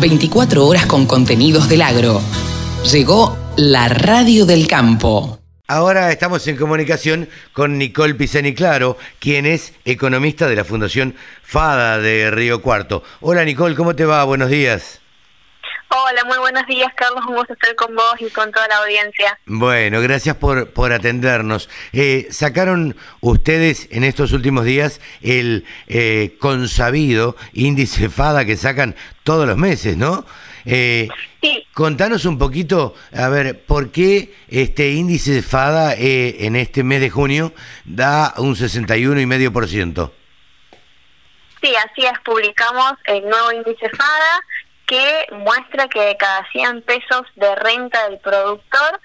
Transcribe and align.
24 0.00 0.66
horas 0.66 0.86
con 0.86 1.06
contenidos 1.06 1.68
del 1.68 1.82
agro. 1.82 2.20
Llegó 2.90 3.36
la 3.56 3.88
radio 3.88 4.46
del 4.46 4.66
campo. 4.66 5.38
Ahora 5.68 6.12
estamos 6.12 6.46
en 6.46 6.56
comunicación 6.56 7.28
con 7.52 7.78
Nicole 7.78 8.14
Pisani 8.14 8.54
Claro, 8.54 8.98
quien 9.18 9.46
es 9.46 9.72
economista 9.84 10.48
de 10.48 10.56
la 10.56 10.64
Fundación 10.64 11.16
FADA 11.42 11.98
de 11.98 12.30
Río 12.30 12.62
Cuarto. 12.62 13.02
Hola 13.20 13.44
Nicole, 13.44 13.74
¿cómo 13.74 13.96
te 13.96 14.04
va? 14.04 14.22
Buenos 14.24 14.50
días. 14.50 15.00
Hola, 15.98 16.24
muy 16.24 16.36
buenos 16.36 16.66
días 16.66 16.92
Carlos, 16.94 17.24
un 17.26 17.36
gusto 17.36 17.54
estar 17.54 17.74
con 17.74 17.94
vos 17.94 18.16
y 18.20 18.28
con 18.28 18.52
toda 18.52 18.68
la 18.68 18.76
audiencia. 18.78 19.38
Bueno, 19.46 20.02
gracias 20.02 20.36
por, 20.36 20.70
por 20.70 20.92
atendernos. 20.92 21.70
Eh, 21.94 22.26
sacaron 22.30 22.94
ustedes 23.22 23.88
en 23.90 24.04
estos 24.04 24.32
últimos 24.32 24.66
días 24.66 25.00
el 25.22 25.64
eh, 25.86 26.36
consabido 26.38 27.34
índice 27.54 28.08
FADA 28.10 28.44
que 28.44 28.58
sacan 28.58 28.94
todos 29.22 29.48
los 29.48 29.56
meses, 29.56 29.96
¿no? 29.96 30.26
Eh, 30.66 31.08
sí. 31.40 31.66
Contanos 31.72 32.26
un 32.26 32.36
poquito, 32.36 32.94
a 33.14 33.30
ver, 33.30 33.64
¿por 33.64 33.90
qué 33.90 34.34
este 34.48 34.90
índice 34.90 35.30
de 35.30 35.42
FADA 35.42 35.94
eh, 35.94 36.44
en 36.44 36.56
este 36.56 36.84
mes 36.84 37.00
de 37.00 37.08
junio 37.08 37.54
da 37.86 38.34
un 38.36 38.54
61,5%? 38.54 40.10
Sí, 41.62 41.74
así 41.74 42.04
es, 42.04 42.18
publicamos 42.22 42.92
el 43.06 43.22
nuevo 43.22 43.50
índice 43.50 43.88
FADA 43.88 44.42
que 44.86 45.26
muestra 45.32 45.88
que 45.88 46.00
de 46.00 46.16
cada 46.16 46.46
100 46.52 46.82
pesos 46.82 47.22
de 47.34 47.54
renta 47.56 48.08
del 48.08 48.18
productor, 48.18 49.00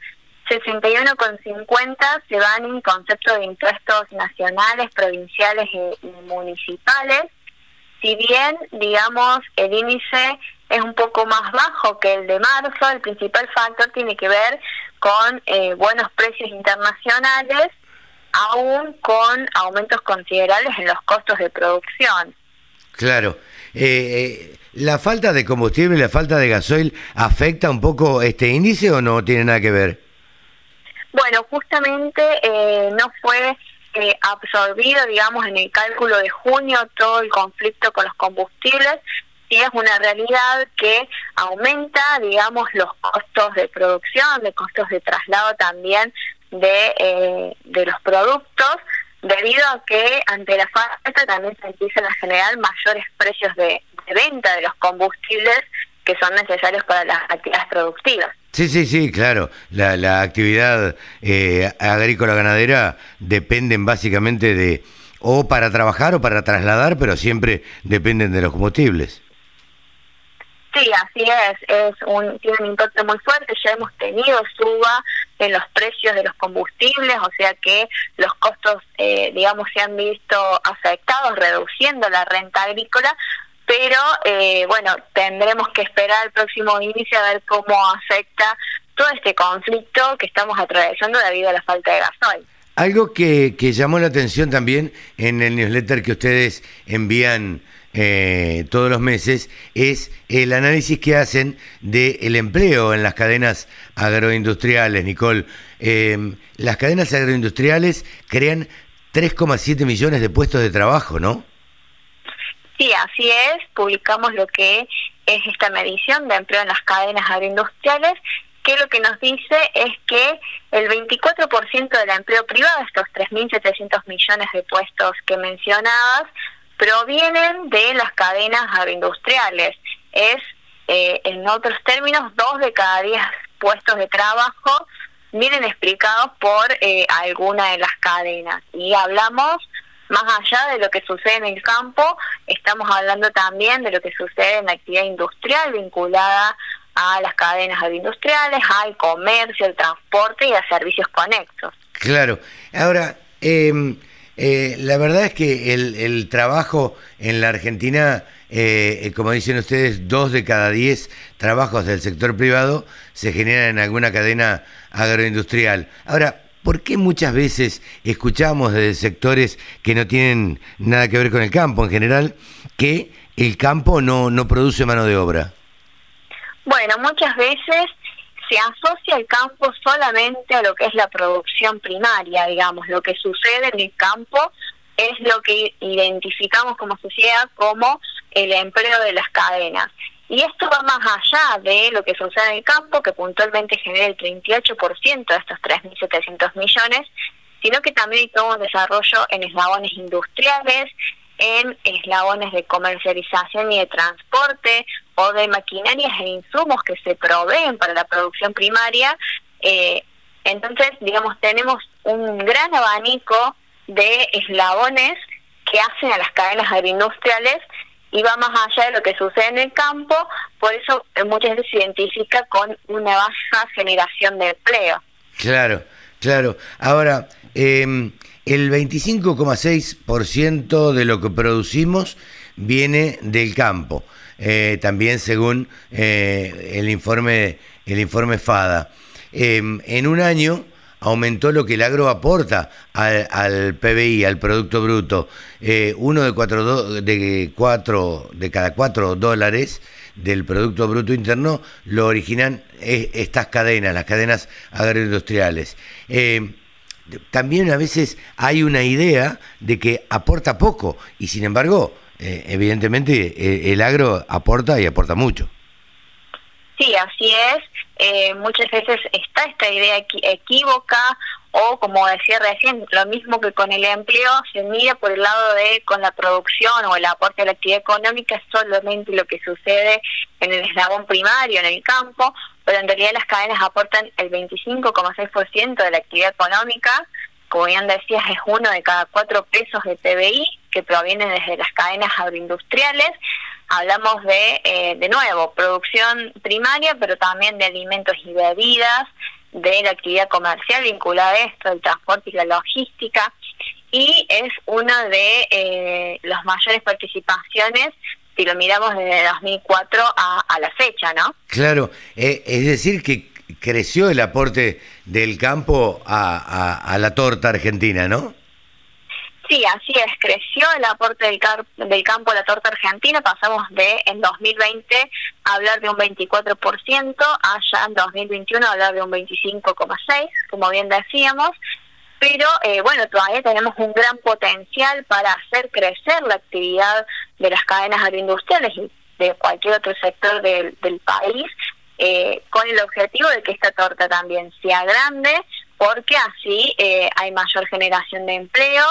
61,50 0.49 2.23
se 2.27 2.35
van 2.37 2.65
en 2.65 2.81
concepto 2.81 3.37
de 3.37 3.45
impuestos 3.45 4.11
nacionales, 4.11 4.91
provinciales 4.93 5.69
y 5.73 6.07
municipales. 6.27 7.23
Si 8.01 8.15
bien, 8.15 8.57
digamos, 8.71 9.39
el 9.55 9.73
índice 9.73 10.39
es 10.69 10.81
un 10.81 10.93
poco 10.93 11.25
más 11.25 11.51
bajo 11.51 11.99
que 11.99 12.13
el 12.13 12.27
de 12.27 12.39
marzo. 12.39 12.89
El 12.91 13.01
principal 13.01 13.47
factor 13.53 13.91
tiene 13.93 14.15
que 14.15 14.27
ver 14.27 14.59
con 14.99 15.41
eh, 15.45 15.73
buenos 15.75 16.11
precios 16.13 16.49
internacionales, 16.49 17.67
aún 18.31 18.93
con 19.01 19.47
aumentos 19.55 20.01
considerables 20.01 20.77
en 20.79 20.87
los 20.87 21.01
costos 21.03 21.37
de 21.37 21.49
producción. 21.49 22.35
Claro. 22.93 23.37
Eh, 23.73 24.51
eh, 24.51 24.57
¿La 24.73 24.99
falta 24.99 25.33
de 25.33 25.43
combustible, 25.43 25.97
la 25.97 26.09
falta 26.09 26.37
de 26.37 26.47
gasoil 26.47 26.93
afecta 27.15 27.69
un 27.69 27.81
poco 27.81 28.21
este 28.21 28.47
índice 28.47 28.89
o 28.91 29.01
no 29.01 29.23
tiene 29.23 29.43
nada 29.43 29.59
que 29.59 29.71
ver? 29.71 30.01
Bueno, 31.11 31.45
justamente 31.49 32.21
no 32.97 33.11
fue 33.21 33.57
absorbido, 34.21 35.05
digamos, 35.07 35.45
en 35.45 35.57
el 35.57 35.69
cálculo 35.71 36.17
de 36.19 36.29
junio 36.29 36.79
todo 36.95 37.19
el 37.19 37.27
conflicto 37.27 37.91
con 37.91 38.05
los 38.05 38.13
combustibles, 38.13 38.99
sí 39.51 39.57
es 39.57 39.69
una 39.73 39.99
realidad 39.99 40.65
que 40.77 41.09
aumenta, 41.35 42.01
digamos, 42.21 42.69
los 42.73 42.89
costos 43.01 43.53
de 43.55 43.67
producción, 43.67 44.41
de 44.41 44.53
costos 44.53 44.87
de 44.87 45.01
traslado 45.01 45.53
también 45.55 46.13
de, 46.51 46.93
eh, 46.97 47.57
de 47.65 47.85
los 47.85 47.95
productos, 48.01 48.75
debido 49.21 49.65
a 49.67 49.83
que 49.85 50.21
ante 50.27 50.57
la 50.57 50.67
falta 50.67 51.25
también 51.25 51.55
se 51.61 51.67
empiezan 51.67 52.05
a 52.05 52.13
generar 52.15 52.57
mayores 52.57 53.05
precios 53.17 53.55
de, 53.55 53.81
venta 54.13 54.55
de 54.55 54.63
los 54.63 54.73
combustibles 54.75 55.61
que 56.03 56.15
son 56.19 56.33
necesarios 56.35 56.83
para 56.85 57.05
las 57.05 57.21
actividades 57.29 57.67
productivas. 57.69 58.29
Sí, 58.51 58.67
sí, 58.67 58.85
sí, 58.85 59.11
claro. 59.11 59.49
La, 59.69 59.95
la 59.95 60.21
actividad 60.21 60.95
eh, 61.21 61.71
agrícola-ganadera 61.79 62.97
dependen 63.19 63.85
básicamente 63.85 64.53
de 64.55 64.83
o 65.19 65.47
para 65.47 65.71
trabajar 65.71 66.15
o 66.15 66.21
para 66.21 66.43
trasladar, 66.43 66.97
pero 66.97 67.15
siempre 67.15 67.63
dependen 67.83 68.33
de 68.33 68.41
los 68.41 68.51
combustibles. 68.51 69.21
Sí, 70.73 70.89
así 70.93 71.29
es, 71.29 71.57
es 71.67 71.95
un, 72.05 72.39
tiene 72.39 72.57
un 72.61 72.67
impacto 72.67 73.03
muy 73.03 73.17
fuerte, 73.19 73.53
ya 73.63 73.71
hemos 73.71 73.91
tenido 73.97 74.41
suba 74.55 75.03
en 75.39 75.51
los 75.51 75.63
precios 75.73 76.15
de 76.15 76.23
los 76.23 76.33
combustibles, 76.35 77.17
o 77.21 77.29
sea 77.35 77.53
que 77.55 77.89
los 78.15 78.33
costos, 78.35 78.81
eh, 78.97 79.31
digamos, 79.33 79.67
se 79.73 79.81
han 79.81 79.97
visto 79.97 80.37
afectados, 80.63 81.35
reduciendo 81.35 82.09
la 82.09 82.23
renta 82.23 82.63
agrícola, 82.63 83.13
pero 83.65 83.97
eh, 84.23 84.65
bueno, 84.67 84.95
tendremos 85.13 85.67
que 85.69 85.81
esperar 85.81 86.25
el 86.25 86.31
próximo 86.31 86.79
inicio 86.79 87.19
a 87.19 87.33
ver 87.33 87.41
cómo 87.45 87.75
afecta 87.91 88.57
todo 88.95 89.07
este 89.13 89.35
conflicto 89.35 90.17
que 90.17 90.27
estamos 90.27 90.57
atravesando 90.57 91.19
debido 91.19 91.49
a 91.49 91.53
la 91.53 91.61
falta 91.63 91.93
de 91.93 91.99
gasoil. 91.99 92.47
Algo 92.75 93.11
que, 93.13 93.55
que 93.57 93.73
llamó 93.73 93.99
la 93.99 94.07
atención 94.07 94.49
también 94.49 94.93
en 95.17 95.41
el 95.41 95.57
newsletter 95.57 96.01
que 96.01 96.13
ustedes 96.13 96.63
envían 96.85 97.61
eh, 97.93 98.65
todos 98.69 98.89
los 98.89 98.99
meses 98.99 99.49
es 99.75 100.11
el 100.29 100.53
análisis 100.53 100.99
que 100.99 101.15
hacen 101.15 101.57
del 101.81 102.35
empleo 102.35 102.93
en 102.93 103.03
las 103.03 103.13
cadenas 103.13 103.67
agroindustriales, 103.95 105.03
Nicole. 105.03 105.45
Eh, 105.79 106.35
las 106.57 106.77
cadenas 106.77 107.13
agroindustriales 107.13 108.05
crean 108.27 108.67
3,7 109.13 109.85
millones 109.85 110.21
de 110.21 110.29
puestos 110.29 110.61
de 110.61 110.69
trabajo, 110.69 111.19
¿no? 111.19 111.43
Sí, 112.77 112.91
así 112.93 113.29
es. 113.29 113.57
Publicamos 113.75 114.33
lo 114.33 114.47
que 114.47 114.87
es 115.25 115.47
esta 115.47 115.69
medición 115.69 116.27
de 116.27 116.35
empleo 116.35 116.61
en 116.61 116.67
las 116.67 116.81
cadenas 116.81 117.29
agroindustriales 117.29 118.13
que 118.63 118.77
lo 118.77 118.87
que 118.87 118.99
nos 118.99 119.19
dice 119.19 119.57
es 119.73 119.91
que 120.05 120.39
el 120.71 120.87
24% 120.87 121.89
del 121.89 122.09
empleo 122.09 122.45
privado, 122.45 122.83
estos 122.85 123.05
3.700 123.13 124.03
millones 124.07 124.47
de 124.53 124.63
puestos 124.63 125.13
que 125.25 125.37
mencionabas, 125.37 126.23
provienen 126.81 127.69
de 127.69 127.93
las 127.93 128.11
cadenas 128.13 128.65
agroindustriales. 128.71 129.77
Es, 130.11 130.37
eh, 130.87 131.21
en 131.25 131.47
otros 131.47 131.77
términos, 131.85 132.35
dos 132.35 132.57
de 132.59 132.73
cada 132.73 133.03
diez 133.03 133.21
puestos 133.59 133.95
de 133.97 134.07
trabajo 134.07 134.87
vienen 135.31 135.63
explicados 135.63 136.31
por 136.39 136.65
eh, 136.81 137.05
alguna 137.23 137.73
de 137.73 137.77
las 137.77 137.91
cadenas. 137.99 138.63
Y 138.73 138.95
hablamos 138.95 139.57
más 140.09 140.23
allá 140.23 140.73
de 140.73 140.79
lo 140.79 140.89
que 140.89 141.03
sucede 141.05 141.35
en 141.35 141.45
el 141.45 141.61
campo, 141.61 142.17
estamos 142.47 142.89
hablando 142.89 143.29
también 143.29 143.83
de 143.83 143.91
lo 143.91 144.01
que 144.01 144.11
sucede 144.11 144.57
en 144.57 144.65
la 144.65 144.73
actividad 144.73 145.03
industrial 145.03 145.73
vinculada 145.73 146.57
a 146.95 147.21
las 147.21 147.35
cadenas 147.35 147.81
agroindustriales, 147.81 148.59
al 148.83 148.97
comercio, 148.97 149.67
al 149.67 149.75
transporte 149.75 150.47
y 150.47 150.53
a 150.53 150.67
servicios 150.67 151.07
conexos. 151.09 151.73
Claro. 151.93 152.39
Ahora, 152.73 153.15
eh, 153.39 153.71
eh, 154.37 154.75
la 154.79 154.97
verdad 154.97 155.25
es 155.25 155.33
que 155.33 155.73
el, 155.73 156.29
trabajo 156.29 156.95
en 157.19 157.41
la 157.41 157.49
Argentina, 157.49 158.23
eh, 158.49 159.01
eh, 159.03 159.11
como 159.13 159.31
dicen 159.31 159.57
ustedes, 159.57 160.07
dos 160.07 160.31
de 160.31 160.43
cada 160.43 160.71
diez 160.71 161.09
trabajos 161.37 161.85
del 161.85 162.01
sector 162.01 162.35
privado 162.37 162.85
se 163.13 163.33
generan 163.33 163.69
en 163.69 163.79
alguna 163.79 164.11
cadena 164.11 164.63
agroindustrial. 164.91 165.89
Ahora, 166.05 166.43
¿por 166.63 166.81
qué 166.81 166.97
muchas 166.97 167.33
veces 167.33 167.81
escuchamos 168.03 168.73
de 168.73 168.93
sectores 168.93 169.59
que 169.81 169.95
no 169.95 170.07
tienen 170.07 170.59
nada 170.77 171.07
que 171.07 171.17
ver 171.17 171.31
con 171.31 171.41
el 171.41 171.51
campo 171.51 171.83
en 171.83 171.91
general 171.91 172.35
que 172.77 173.11
el 173.35 173.57
campo 173.57 174.01
no, 174.01 174.29
no 174.29 174.47
produce 174.47 174.85
mano 174.85 175.05
de 175.05 175.17
obra? 175.17 175.53
Bueno, 176.63 176.95
muchas 176.99 177.35
veces 177.35 177.85
se 178.51 178.57
asocia 178.57 179.15
el 179.15 179.25
campo 179.27 179.71
solamente 179.81 180.53
a 180.53 180.61
lo 180.61 180.75
que 180.75 180.85
es 180.85 180.93
la 180.93 181.07
producción 181.07 181.79
primaria, 181.79 182.47
digamos, 182.47 182.85
lo 182.89 183.01
que 183.01 183.15
sucede 183.15 183.69
en 183.71 183.79
el 183.79 183.95
campo 183.95 184.51
es 184.97 185.17
lo 185.21 185.41
que 185.41 185.73
identificamos 185.79 186.75
como 186.75 186.97
sociedad 186.97 187.49
como 187.55 188.01
el 188.31 188.51
empleo 188.51 188.99
de 189.03 189.13
las 189.13 189.29
cadenas. 189.29 189.87
Y 190.27 190.41
esto 190.41 190.69
va 190.69 190.81
más 190.83 190.99
allá 190.99 191.59
de 191.61 191.91
lo 191.91 192.03
que 192.03 192.13
sucede 192.13 192.49
en 192.49 192.57
el 192.57 192.63
campo, 192.63 193.01
que 193.01 193.13
puntualmente 193.13 193.77
genera 193.77 194.07
el 194.07 194.17
38% 194.17 195.25
de 195.25 195.35
estos 195.35 195.57
3.700 195.59 196.55
millones, 196.55 197.07
sino 197.61 197.81
que 197.81 197.91
también 197.91 198.23
hay 198.23 198.27
todo 198.29 198.55
un 198.55 198.61
desarrollo 198.61 199.25
en 199.29 199.43
eslabones 199.43 199.93
industriales, 199.93 200.91
en 201.37 201.77
eslabones 201.83 202.51
de 202.51 202.63
comercialización 202.65 203.71
y 203.71 203.79
de 203.79 203.87
transporte 203.87 204.85
de 205.33 205.47
maquinarias 205.47 206.11
e 206.19 206.29
insumos 206.29 206.81
que 206.83 206.95
se 207.03 207.15
proveen 207.15 207.77
para 207.77 207.93
la 207.93 208.05
producción 208.05 208.53
primaria. 208.53 209.17
Eh, 209.61 210.03
entonces, 210.43 210.89
digamos, 211.01 211.39
tenemos 211.39 211.77
un 212.03 212.39
gran 212.39 212.73
abanico 212.73 213.55
de 213.87 214.27
eslabones 214.33 215.17
que 215.71 215.79
hacen 215.79 216.11
a 216.11 216.17
las 216.17 216.31
cadenas 216.31 216.71
agroindustriales 216.71 217.59
y 218.11 218.23
va 218.23 218.35
más 218.37 218.49
allá 218.49 218.87
de 218.87 218.91
lo 218.91 219.03
que 219.03 219.15
sucede 219.15 219.49
en 219.49 219.57
el 219.57 219.73
campo, 219.73 220.15
por 220.59 220.71
eso 220.73 221.05
muchas 221.25 221.51
veces 221.51 221.67
se 221.71 221.77
identifica 221.77 222.45
con 222.47 222.77
una 222.87 223.15
baja 223.15 223.67
generación 223.73 224.37
de 224.37 224.49
empleo. 224.49 225.01
Claro, 225.37 225.81
claro. 226.19 226.57
Ahora, 226.79 227.29
eh, 227.55 228.11
el 228.45 228.71
25,6% 228.71 230.91
de 230.91 231.05
lo 231.05 231.21
que 231.21 231.29
producimos 231.29 232.17
viene 232.55 233.19
del 233.21 233.53
campo, 233.55 234.03
eh, 234.41 234.79
también 234.81 235.19
según 235.19 235.67
eh, 235.91 236.73
el 236.73 236.89
informe 236.89 237.59
el 237.85 237.99
informe 237.99 238.37
FADA. 238.37 238.89
Em, 239.31 239.79
en 239.85 240.07
un 240.07 240.19
año 240.19 240.65
aumentó 240.99 241.51
lo 241.51 241.65
que 241.65 241.75
el 241.75 241.81
agro 241.83 242.09
aporta 242.09 242.69
al, 242.93 243.75
PBI, 243.75 244.25
al 244.25 244.39
Producto 244.39 244.81
Bruto. 244.81 245.29
Eh, 245.59 245.93
uno 245.97 246.23
de, 246.23 246.31
cuatro 246.33 247.01
de, 247.01 247.51
cuatro, 247.55 248.29
de 248.33 248.51
cada 248.51 248.73
cuatro 248.73 249.15
dólares 249.15 249.81
del 250.15 250.43
Producto 250.43 250.87
Bruto 250.87 251.13
Interno 251.13 251.61
lo 251.85 252.07
originan 252.07 252.63
estas 252.81 253.47
cadenas, 253.47 253.93
las 253.93 254.05
cadenas 254.05 254.49
agroindustriales. 254.71 255.77
Eh, 256.09 256.51
también 257.29 257.71
a 257.71 257.77
veces 257.77 258.17
hay 258.37 258.63
una 258.63 258.83
idea 258.83 259.39
de 259.59 259.79
que 259.79 260.05
aporta 260.09 260.57
poco 260.57 260.97
y 261.19 261.27
sin 261.27 261.43
embargo, 261.43 261.93
evidentemente 262.21 263.71
el 263.71 263.81
agro 263.81 264.23
aporta 264.29 264.79
y 264.79 264.85
aporta 264.85 265.15
mucho. 265.15 265.49
Sí, 266.79 266.95
así 266.95 267.33
es. 267.33 268.35
muchas 268.37 268.69
veces 268.71 268.99
está 269.11 269.43
esta 269.43 269.69
idea 269.69 269.97
equívoca 270.23 270.97
o 271.51 271.77
como 271.79 272.07
decía 272.07 272.39
recién, 272.39 272.85
lo 272.89 273.05
mismo 273.07 273.39
que 273.41 273.51
con 273.51 273.71
el 273.71 273.83
empleo, 273.83 274.31
se 274.53 274.63
mira 274.63 274.95
por 274.95 275.11
el 275.11 275.21
lado 275.21 275.53
de 275.55 275.83
con 275.85 276.01
la 276.01 276.11
producción 276.11 276.85
o 276.85 276.95
el 276.95 277.05
aporte 277.05 277.41
a 277.41 277.45
la 277.45 277.51
actividad 277.51 277.79
económica 277.79 278.41
solamente 278.51 279.11
lo 279.11 279.25
que 279.25 279.39
sucede 279.43 280.01
en 280.39 280.53
el 280.53 280.61
eslabón 280.61 281.05
primario, 281.05 281.59
en 281.59 281.65
el 281.65 281.83
campo, 281.83 282.33
pero 282.63 282.79
en 282.79 282.87
realidad 282.87 283.11
las 283.13 283.25
cadenas 283.25 283.61
aportan 283.61 284.09
el 284.17 284.31
25,6% 284.31 285.83
de 285.83 285.91
la 285.91 285.97
actividad 285.97 286.31
económica, 286.31 287.05
como 287.49 287.65
bien 287.65 287.85
decías, 287.85 288.23
es 288.29 288.37
uno 288.45 288.71
de 288.71 288.81
cada 288.81 289.05
cuatro 289.07 289.45
pesos 289.51 289.83
de 289.83 289.97
PBI 289.97 290.60
que 290.71 290.83
provienen 290.83 291.29
desde 291.29 291.57
las 291.57 291.71
cadenas 291.73 292.11
agroindustriales. 292.17 293.11
Hablamos 293.67 294.23
de, 294.23 294.61
eh, 294.63 294.95
de 294.97 295.09
nuevo, 295.09 295.53
producción 295.53 296.33
primaria, 296.41 296.95
pero 296.99 297.17
también 297.17 297.57
de 297.57 297.65
alimentos 297.65 298.15
y 298.25 298.33
bebidas, 298.33 299.07
de 299.51 299.81
la 299.83 299.91
actividad 299.91 300.29
comercial 300.29 300.83
vinculada 300.83 301.31
a 301.31 301.43
esto, 301.45 301.71
el 301.71 301.81
transporte 301.81 302.29
y 302.29 302.33
la 302.33 302.45
logística, 302.45 303.33
y 303.91 304.25
es 304.29 304.51
una 304.65 305.05
de 305.09 305.47
eh, 305.51 306.19
las 306.23 306.43
mayores 306.45 306.81
participaciones 306.81 307.89
si 308.37 308.45
lo 308.45 308.55
miramos 308.55 308.95
desde 308.95 309.25
2004 309.25 310.01
a, 310.15 310.39
a 310.47 310.59
la 310.59 310.71
fecha, 310.71 311.13
¿no? 311.13 311.35
Claro, 311.47 311.91
eh, 312.15 312.41
es 312.45 312.65
decir 312.65 313.03
que 313.03 313.29
creció 313.59 314.09
el 314.09 314.21
aporte 314.21 314.79
del 315.05 315.37
campo 315.37 316.01
a, 316.05 316.77
a 316.77 316.97
la 316.97 317.13
torta 317.13 317.49
argentina, 317.49 318.07
¿no? 318.07 318.33
Sí, 319.51 319.65
así 319.65 319.91
es, 319.91 320.13
creció 320.17 320.65
el 320.77 320.85
aporte 320.85 321.25
del, 321.25 322.03
campo 322.03 322.31
a 322.31 322.35
la 322.35 322.45
torta 322.45 322.69
argentina, 322.69 323.19
pasamos 323.19 323.67
de 323.71 324.01
en 324.05 324.21
2020 324.21 325.11
a 325.43 325.55
hablar 325.55 325.81
de 325.81 325.89
un 325.89 325.97
24%, 325.97 327.15
allá 327.17 327.85
en 327.85 327.93
2021 327.93 328.65
a 328.65 328.71
hablar 328.71 328.93
de 328.93 329.01
un 329.01 329.11
25,6%, 329.11 330.29
como 330.49 330.69
bien 330.69 330.87
decíamos, 330.87 331.49
pero 332.17 332.47
eh, 332.63 332.79
bueno, 332.79 333.05
todavía 333.09 333.41
tenemos 333.41 333.73
un 333.75 333.91
gran 333.91 334.17
potencial 334.19 335.03
para 335.03 335.33
hacer 335.33 335.69
crecer 335.69 336.23
la 336.25 336.35
actividad 336.35 337.05
de 337.37 337.49
las 337.49 337.65
cadenas 337.65 338.01
agroindustriales 338.05 338.71
y 338.77 338.89
de 339.19 339.33
cualquier 339.33 339.73
otro 339.73 339.93
sector 340.01 340.41
del, 340.41 341.01
país, 341.03 341.51
eh, 341.97 342.41
con 342.49 342.65
el 342.69 342.79
objetivo 342.79 343.27
de 343.27 343.43
que 343.43 343.51
esta 343.51 343.71
torta 343.71 344.07
también 344.07 344.49
sea 344.61 344.85
grande, 344.85 345.35
porque 345.77 346.15
así 346.15 346.73
eh, 346.77 347.09
hay 347.17 347.31
mayor 347.31 347.67
generación 347.67 348.25
de 348.27 348.35
empleo, 348.35 348.85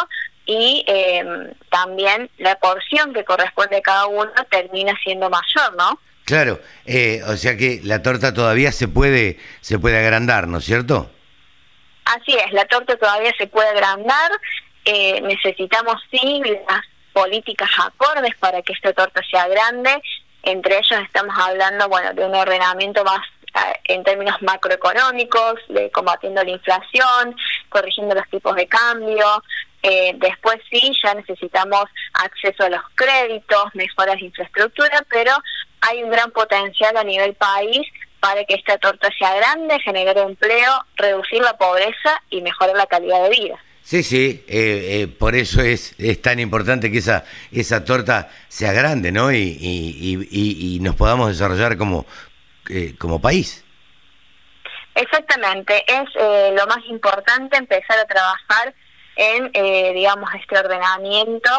y 0.47 0.85
eh, 0.87 1.25
también 1.71 2.31
la 2.39 2.57
porción 2.59 3.13
que 3.13 3.25
corresponde 3.25 3.77
a 3.77 3.83
cada 3.83 4.07
uno 4.07 4.33
termina 4.51 4.95
siendo 5.03 5.31
mayor, 5.31 5.77
¿no? 5.77 5.99
Claro, 6.25 6.61
eh, 6.87 7.23
o 7.27 7.37
sea 7.37 7.57
que 7.57 7.81
la 7.83 8.03
torta 8.03 8.33
todavía 8.33 8.73
se 8.73 8.89
puede 8.89 9.39
se 9.61 9.79
puede 9.79 9.99
agrandar, 9.99 10.49
¿no 10.49 10.59
es 10.59 10.65
cierto? 10.65 11.11
Así 12.05 12.35
es, 12.35 12.53
la 12.53 12.65
torta 12.67 12.97
todavía 12.97 13.33
se 13.39 13.47
puede 13.47 13.69
agrandar. 13.69 14.31
Eh, 14.85 15.21
necesitamos 15.23 15.97
sí 16.11 16.43
las 16.69 16.85
políticas 17.13 17.71
acordes 17.79 18.35
para 18.37 18.63
que 18.63 18.73
esta 18.73 18.93
torta 18.93 19.21
sea 19.31 19.49
grande. 19.49 19.91
Entre 20.43 20.79
ellos 20.79 21.01
estamos 21.05 21.35
hablando, 21.39 21.89
bueno, 21.89 22.15
de 22.15 22.25
un 22.25 22.35
ordenamiento 22.35 23.05
más 23.05 23.21
en 23.85 24.05
términos 24.05 24.41
macroeconómicos, 24.43 25.55
de 25.69 25.91
combatiendo 25.91 26.43
la 26.43 26.51
inflación, 26.51 27.37
corrigiendo 27.69 28.15
los 28.15 28.29
tipos 28.29 28.55
de 28.55 28.67
cambio, 28.67 29.43
eh, 29.83 30.13
después 30.17 30.59
sí, 30.71 30.93
ya 31.03 31.15
necesitamos 31.15 31.85
acceso 32.13 32.65
a 32.65 32.69
los 32.69 32.83
créditos, 32.95 33.75
mejoras 33.75 34.17
de 34.17 34.27
infraestructura, 34.27 35.05
pero 35.09 35.33
hay 35.81 36.03
un 36.03 36.11
gran 36.11 36.31
potencial 36.33 36.97
a 36.97 37.05
nivel 37.05 37.35
país 37.35 37.87
para 38.21 38.45
que 38.45 38.55
esta 38.55 38.77
torta 38.77 39.09
sea 39.19 39.35
grande, 39.35 39.81
generar 39.81 40.19
empleo, 40.19 40.85
reducir 40.97 41.41
la 41.41 41.57
pobreza 41.57 42.23
y 42.29 42.43
mejorar 42.43 42.77
la 42.77 42.87
calidad 42.87 43.23
de 43.23 43.31
vida. 43.31 43.59
Sí, 43.83 44.03
sí, 44.03 44.45
eh, 44.47 45.03
eh, 45.03 45.09
por 45.09 45.35
eso 45.35 45.63
es, 45.63 45.99
es 45.99 46.21
tan 46.21 46.39
importante 46.39 46.93
que 46.93 46.99
esa, 46.99 47.25
esa 47.51 47.83
torta 47.83 48.29
sea 48.49 48.73
grande, 48.73 49.11
¿no? 49.11 49.33
Y, 49.33 49.39
y, 49.39 50.29
y, 50.77 50.81
nos 50.81 50.95
podamos 50.97 51.29
desarrollar 51.29 51.79
como, 51.79 52.05
como 52.99 53.21
país. 53.21 53.65
Exactamente, 54.95 55.83
es 55.89 56.09
lo 56.55 56.67
más 56.67 56.85
importante 56.89 57.57
empezar 57.57 57.99
a 57.99 58.05
trabajar 58.05 58.75
en, 59.21 59.51
eh, 59.53 59.93
digamos, 59.95 60.31
este 60.35 60.59
ordenamiento 60.59 61.51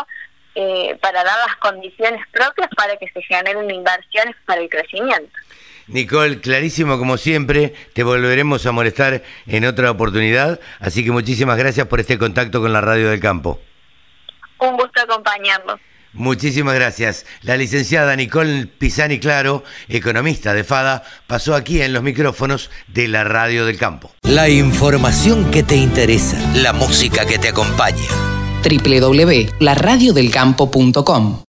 eh, 0.55 0.97
para 0.99 1.23
dar 1.23 1.37
las 1.47 1.55
condiciones 1.57 2.21
propias 2.31 2.69
para 2.75 2.97
que 2.97 3.07
se 3.09 3.21
generen 3.21 3.69
inversiones 3.69 4.35
para 4.45 4.61
el 4.61 4.69
crecimiento. 4.69 5.31
Nicole, 5.87 6.41
clarísimo 6.41 6.97
como 6.97 7.17
siempre, 7.17 7.73
te 7.93 8.03
volveremos 8.03 8.65
a 8.65 8.71
molestar 8.71 9.21
en 9.45 9.65
otra 9.65 9.91
oportunidad, 9.91 10.59
así 10.79 11.05
que 11.05 11.11
muchísimas 11.11 11.57
gracias 11.57 11.87
por 11.87 11.99
este 11.99 12.17
contacto 12.17 12.61
con 12.61 12.73
la 12.73 12.81
Radio 12.81 13.09
del 13.11 13.19
Campo. 13.19 13.59
Un 14.59 14.77
gusto 14.77 15.01
acompañarnos. 15.01 15.79
Muchísimas 16.13 16.75
gracias. 16.75 17.25
La 17.41 17.57
licenciada 17.57 18.15
Nicole 18.15 18.67
Pisani 18.67 19.19
Claro, 19.19 19.63
economista 19.87 20.53
de 20.53 20.63
FADA, 20.63 21.01
pasó 21.27 21.55
aquí 21.55 21.81
en 21.81 21.91
los 21.93 22.03
micrófonos 22.03 22.69
de 22.87 23.07
la 23.07 23.23
Radio 23.23 23.65
del 23.65 23.77
Campo. 23.77 24.11
La 24.23 24.49
información 24.49 25.49
que 25.51 25.63
te 25.63 25.77
interesa, 25.77 26.37
la 26.55 26.73
música 26.73 27.25
que 27.25 27.39
te 27.39 27.47
acompaña. 27.49 28.03
www.laradiodelcampo.com 28.63 31.43